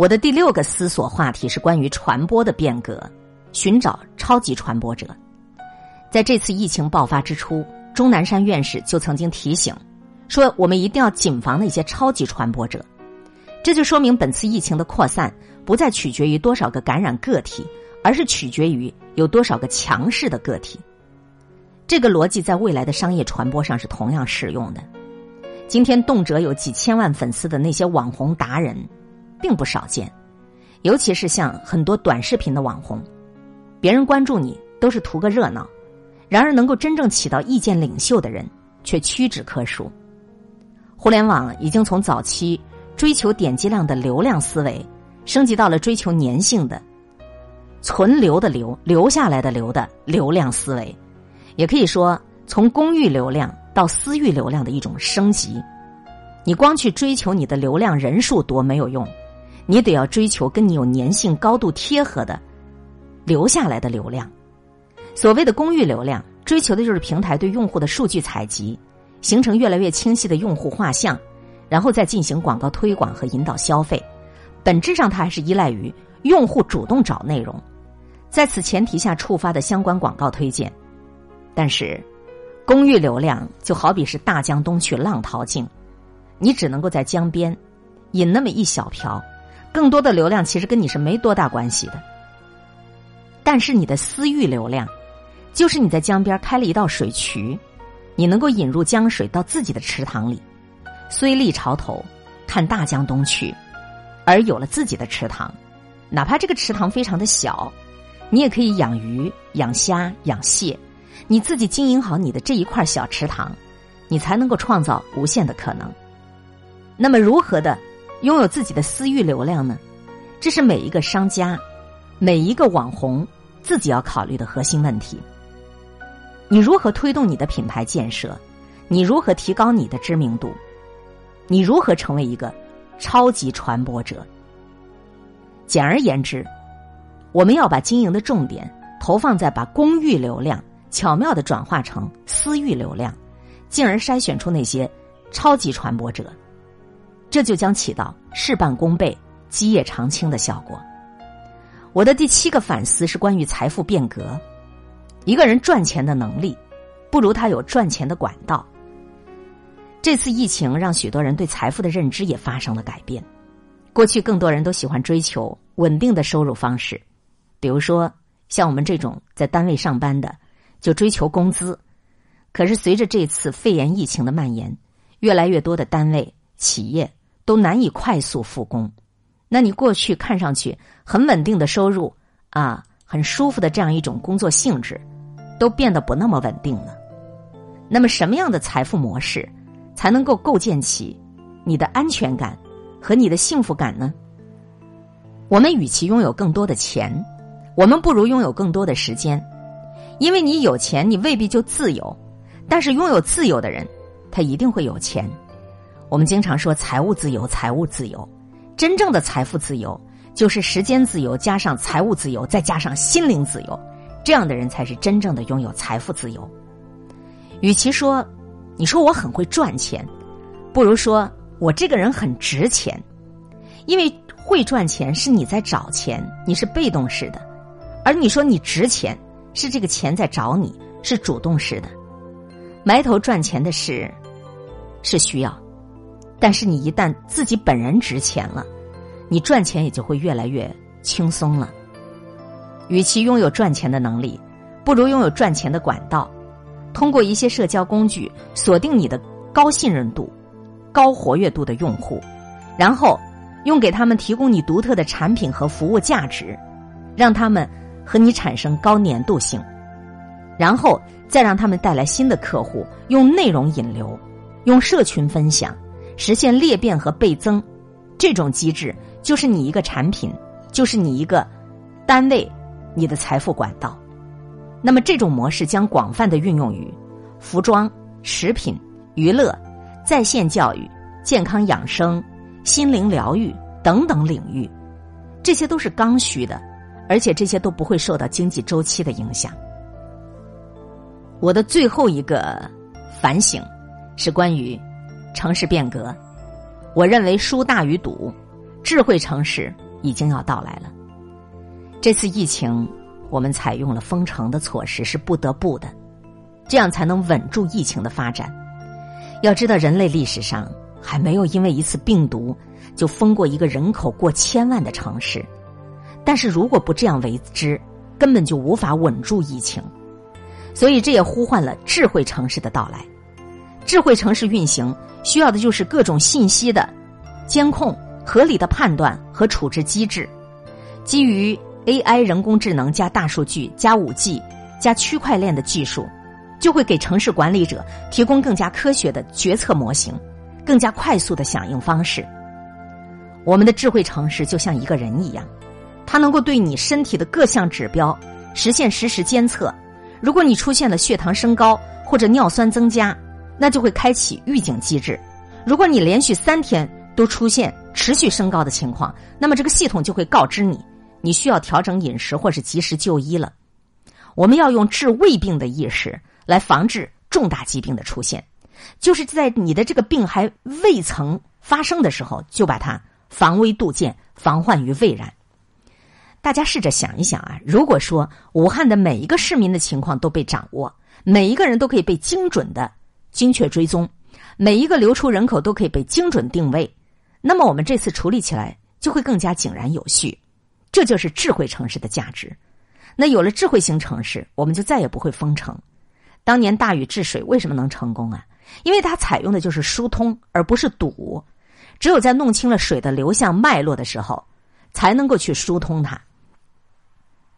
[0.00, 2.98] 我的第六个思索话题是关于传播的变革，
[3.52, 5.14] 寻找超级传播者。
[6.10, 9.76] 在这次疫情爆发之初，钟南山院士就曾经提醒
[10.26, 12.82] 说，我们一定要谨防那些超级传播者。
[13.62, 15.30] 这就说明本次疫情的扩散
[15.66, 17.62] 不再取决于多少个感染个体，
[18.02, 20.80] 而是取决于有多少个强势的个体。
[21.86, 24.80] 这个逻辑在未来的商业传播上是同样适用的。
[25.68, 28.74] 今天动辄有几千万粉丝的那些网红达人。
[29.40, 30.10] 并不少见，
[30.82, 33.02] 尤其是像很多短视频的网红，
[33.80, 35.66] 别人关注你都是图个热闹，
[36.28, 38.48] 然而能够真正起到意见领袖的人
[38.84, 39.90] 却屈指可数。
[40.96, 42.60] 互联网已经从早期
[42.96, 44.84] 追求点击量的流量思维，
[45.24, 46.80] 升级到了追求粘性的、
[47.80, 50.94] 存留的留留下来的留的流量思维，
[51.56, 55.62] 也可以说从公域流量到私域流量的一种升级。
[56.44, 59.06] 你光去追求你的流量人数多没有用。
[59.70, 62.36] 你得要追求跟你有粘性、高度贴合的
[63.24, 64.28] 留下来的流量。
[65.14, 68.76] 所谓的公域流量，追求的就是平台对用户的数据采集，
[69.20, 71.16] 形成越来越清晰的用户画像，
[71.68, 74.02] 然后再进行广告推广和引导消费。
[74.64, 77.54] 本质上，它还是依赖于用户主动找内容，
[78.28, 80.72] 在此前提下触发的相关广告推荐。
[81.54, 82.02] 但是，
[82.66, 85.64] 公域流量就好比是大江东去浪淘尽，
[86.40, 87.56] 你只能够在江边
[88.10, 89.22] 引那么一小瓢。
[89.72, 92.02] 更多的流量其实跟你是没多大关系的，
[93.44, 94.86] 但是你的私域流量，
[95.52, 97.58] 就是你在江边开了一道水渠，
[98.16, 100.42] 你能够引入江水到自己的池塘里，
[101.08, 102.04] 虽立潮头，
[102.46, 103.54] 看大江东去，
[104.24, 105.52] 而有了自己的池塘，
[106.08, 107.72] 哪怕这个池塘非常的小，
[108.28, 110.76] 你也可以养鱼、养虾、养蟹，
[111.28, 113.50] 你自己经营好你的这一块小池塘，
[114.08, 115.88] 你才能够创造无限的可能。
[116.96, 117.78] 那么如何的？
[118.22, 119.78] 拥有自己的私域流量呢？
[120.40, 121.58] 这是每一个商家、
[122.18, 123.26] 每一个网红
[123.62, 125.18] 自己要考虑的核心问题。
[126.48, 128.36] 你如何推动你的品牌建设？
[128.88, 130.52] 你如何提高你的知名度？
[131.46, 132.52] 你如何成为一个
[132.98, 134.26] 超级传播者？
[135.66, 136.44] 简而言之，
[137.32, 138.68] 我们要把经营的重点
[139.00, 143.14] 投放在把公域流量巧妙的转化成私域流量，
[143.68, 144.90] 进而筛选出那些
[145.30, 146.24] 超级传播者。
[147.30, 149.16] 这就将起到事半功倍、
[149.48, 150.80] 基业长青的效果。
[151.92, 154.38] 我的第七个反思是关于财富变革。
[155.24, 156.56] 一个人赚钱的能力，
[157.10, 158.66] 不如他有赚钱的管道。
[160.02, 163.22] 这次疫情让许多人对财富的认知也发生了改变。
[163.92, 167.00] 过去更多人都喜欢追求稳定的收入方式，
[167.58, 168.10] 比如说
[168.48, 170.34] 像我们这种在单位上班的，
[170.80, 171.78] 就追求工资。
[172.52, 174.74] 可是随着这次肺炎疫情的蔓延，
[175.18, 177.12] 越来越多的单位、企业。
[177.44, 178.90] 都难以快速复工，
[179.48, 182.12] 那你过去看上去很稳定的收入
[182.50, 185.00] 啊，很舒服的这样一种工作性质，
[185.58, 186.96] 都变得不那么稳定了。
[187.88, 189.48] 那么，什么样的财富模式
[189.96, 191.18] 才能够构建起
[191.64, 192.56] 你的安全感
[193.02, 194.14] 和你的幸福感呢？
[195.48, 197.12] 我们与其拥有更多的钱，
[197.76, 199.44] 我们不如拥有更多的时间，
[200.20, 202.16] 因为你有钱，你未必就自由，
[202.68, 203.84] 但是拥有自由的人，
[204.30, 205.28] 他一定会有钱。
[206.10, 208.28] 我们经常说财务自由，财务自由，
[208.76, 209.98] 真正的财富自由
[210.34, 213.78] 就是时间自由加上财务自由再加上心灵自由，
[214.24, 216.50] 这样的人才是真正的拥有财富自由。
[217.60, 218.26] 与其说
[218.76, 220.04] 你说我很会赚钱，
[220.72, 223.00] 不如说我这个人很值钱，
[223.86, 227.40] 因为会赚钱是你在找钱，你是被动式的，
[228.04, 229.16] 而你说你值钱
[229.54, 231.88] 是这个钱在找你，是主动式的。
[232.82, 234.12] 埋头赚钱的事
[235.04, 235.59] 是需要。
[236.40, 238.64] 但是你一旦自己本人值钱了，
[239.28, 240.68] 你赚钱也就会越来越
[241.02, 241.70] 轻松了。
[242.88, 244.40] 与其拥有赚钱的能力，
[244.84, 246.28] 不如拥有赚钱的管道。
[246.92, 249.20] 通过一些社交工具锁定你的
[249.52, 250.28] 高信任度、
[250.90, 252.20] 高活跃度的用户，
[252.76, 253.16] 然后
[253.64, 256.58] 用给他们提供你独特的产品和服务价值，
[257.14, 257.68] 让他们
[258.04, 259.62] 和你产生高粘度性，
[260.58, 264.18] 然后再让他们带来新的客户，用内容引流，
[264.64, 265.72] 用社群分享。
[266.20, 267.62] 实现裂变和倍增，
[268.18, 270.30] 这种机制就是你一个产品，
[270.70, 271.46] 就是你一个
[272.06, 272.46] 单位，
[272.94, 273.98] 你的财富管道。
[274.82, 276.92] 那么这种模式将广泛的运用于
[277.38, 277.90] 服装、
[278.22, 278.78] 食品、
[279.14, 279.58] 娱乐、
[280.04, 280.86] 在线教育、
[281.24, 282.22] 健康养生、
[282.64, 283.50] 心灵疗愈
[283.82, 284.68] 等等领域，
[285.42, 286.60] 这些都是刚需的，
[287.08, 289.50] 而且这些都不会受到经济周期的影响。
[291.40, 292.70] 我的最后一个
[293.22, 293.64] 反省
[294.16, 294.78] 是关于。
[295.34, 296.14] 城市变革，
[296.94, 298.32] 我认为输大于赌，
[298.82, 299.72] 智慧城市
[300.02, 300.92] 已经要到来了。
[302.00, 302.88] 这次疫情，
[303.30, 305.88] 我们采用了封城的措施，是不得不的，
[306.68, 308.54] 这样才能稳住疫情的发展。
[309.42, 312.56] 要知道，人类历史上还没有因为一次病毒
[312.96, 315.44] 就封过一个人口过千万的城市。
[316.24, 317.80] 但是如果不这样为之，
[318.18, 319.82] 根本就无法稳住疫情。
[320.74, 323.04] 所以，这也呼唤了智慧城市的到来。
[323.84, 326.88] 智慧城市运行需要的就是各种信息的
[327.46, 330.28] 监控、合理的判断和处置机制，
[331.04, 334.40] 基于 AI 人工智能加大数据加五 G
[334.80, 336.08] 加区块链的技术，
[336.60, 340.14] 就会给城市管理者提供更加科学的决策模型，
[340.64, 342.24] 更加快速的响应方式。
[343.44, 345.44] 我们的智慧城市就像一个人一样。
[346.06, 348.18] 它能够对你身体的各项指标
[348.52, 349.72] 实现实时监测。
[350.20, 353.16] 如果你出现了血糖升高或者尿酸增加，
[353.60, 355.20] 那就会开启预警机制。
[355.66, 360.82] 如果你连续三天都出现持续升高的情况，那么这个系统就会告知你，
[361.20, 363.52] 你需要调整饮食或是及时就医了。
[364.34, 368.42] 我们要用治胃病的意识来防治重大疾病的出现，
[368.98, 370.50] 就是在你的这个病还
[370.82, 372.98] 未曾发生的时候，就把它
[373.28, 375.30] 防微杜渐，防患于未然。
[376.40, 380.90] 大家试着想一想啊，如果说武汉的每一个市民的情况都被掌握，
[381.22, 382.90] 每一个人都可以被精准的
[383.30, 384.08] 精确追踪，
[384.56, 386.92] 每一个流出人口都可以被精准定位，
[387.40, 390.36] 那么我们这次处理起来就会更加井然有序。
[390.92, 392.54] 这就是智慧城市的价值。
[393.16, 395.78] 那有了智慧型城市，我们就再也不会封城。
[396.42, 398.44] 当年大禹治水为什么能成功啊？
[398.82, 401.42] 因为它采用的就是疏通，而不是堵。
[401.98, 404.42] 只有在弄清了水的流向脉络的时候，
[404.92, 406.20] 才能够去疏通它。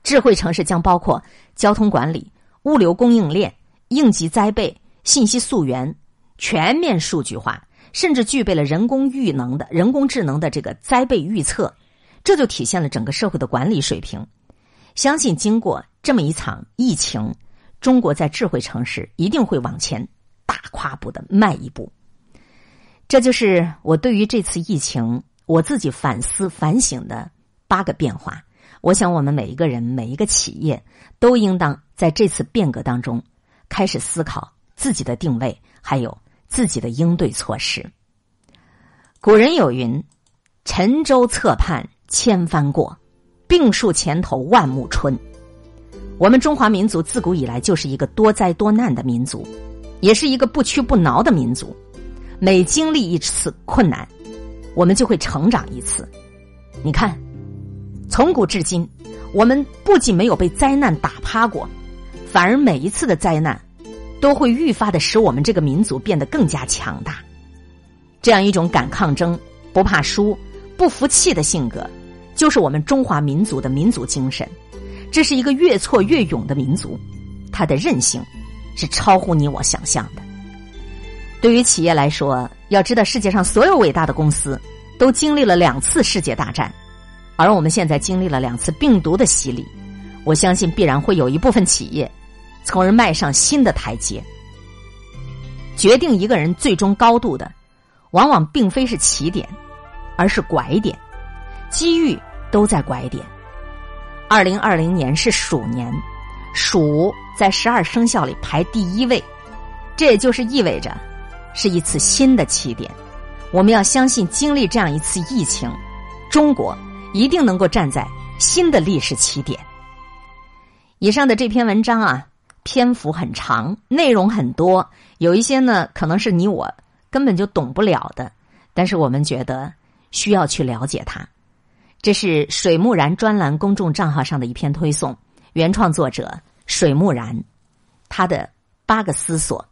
[0.03, 1.23] 智慧城市将包括
[1.55, 2.31] 交通管理、
[2.65, 3.55] 物流供应链、
[3.89, 5.95] 应急灾备、信息溯源、
[6.39, 11.75] 全面数据化，甚至具备了人工预能的人工智能的这个灾备预测，
[12.25, 14.27] 这就体现了整个社会的管理水平。
[14.95, 17.35] 相信经过这么一场疫情，
[17.81, 20.07] 中国在智慧城市一定会往前
[20.47, 21.91] 大跨步的迈一步。
[23.09, 27.31] 这就是我对于这次疫情我自己反思反省的
[27.67, 28.43] 八个变化。
[28.83, 30.83] 我想，我们每一个人、每一个企业
[31.19, 33.23] 都应当在这次变革当中
[33.69, 36.17] 开始思考自己的定位，还有
[36.49, 37.85] 自己的应对措施。
[39.21, 40.03] 古人有云
[40.65, 42.97] ：“沉舟侧畔千帆过，
[43.47, 45.19] 病树前头万木春。”
[46.19, 49.47] 我们中华民族自古以来就是一个多灾多难的民族，
[50.01, 51.77] 也是一个不屈不挠的民族。
[52.39, 54.07] 每经历一次困难，
[54.75, 56.09] 我们就会成长一次。
[56.83, 57.19] 你看。
[58.09, 58.87] 从古至今，
[59.33, 61.67] 我们不仅没有被灾难打趴过，
[62.31, 63.59] 反而每一次的灾难，
[64.23, 67.17] 都会愈发的使我们这个民族变得更加强大。
[68.23, 69.37] 这样一种敢抗争、
[69.73, 70.39] 不怕输、
[70.77, 71.85] 不服气的性格，
[72.37, 74.49] 就是我们中华民族的民族精神。
[75.11, 76.97] 这是一个越挫越勇的民族，
[77.51, 78.23] 它的韧性
[78.77, 80.23] 是超乎你我想象的。
[81.41, 84.59] 对于企业来说，要知道世界上所有伟大的公司
[85.01, 86.73] 都经历了两次世界大战。
[87.35, 89.67] 而我们现在经历了两次病毒的洗礼，
[90.23, 92.09] 我相信必然会有一部分企业，
[92.65, 94.23] 从而迈上新的台阶。
[95.77, 97.51] 决定一个人最终高度的，
[98.11, 99.49] 往往并非是起点，
[100.17, 100.99] 而是拐点。
[101.71, 102.19] 机遇
[102.51, 103.25] 都在拐点。
[104.29, 105.93] 二零二零年是鼠年，
[106.55, 109.23] 鼠在十二生肖里排第一位，
[109.97, 110.97] 这也就是意味着
[111.55, 112.91] 是一次新的起点。
[113.51, 115.71] 我们要相信，经历这样一次疫情，
[116.31, 116.77] 中国。
[117.15, 119.61] 一定能够站在新的历史起点。
[120.99, 122.27] 以上的这篇文章啊，
[122.65, 124.89] 篇幅很长，内容很多，
[125.19, 126.73] 有一些呢可能是你我
[127.11, 128.33] 根本就懂不了的，
[128.75, 129.73] 但是我们觉得
[130.11, 131.29] 需要去了解它。
[132.01, 135.17] 这是水木然专栏公众账号上的一篇推送，
[135.53, 137.45] 原创作者水木然，
[138.09, 138.49] 他的
[138.87, 139.65] 八个思索。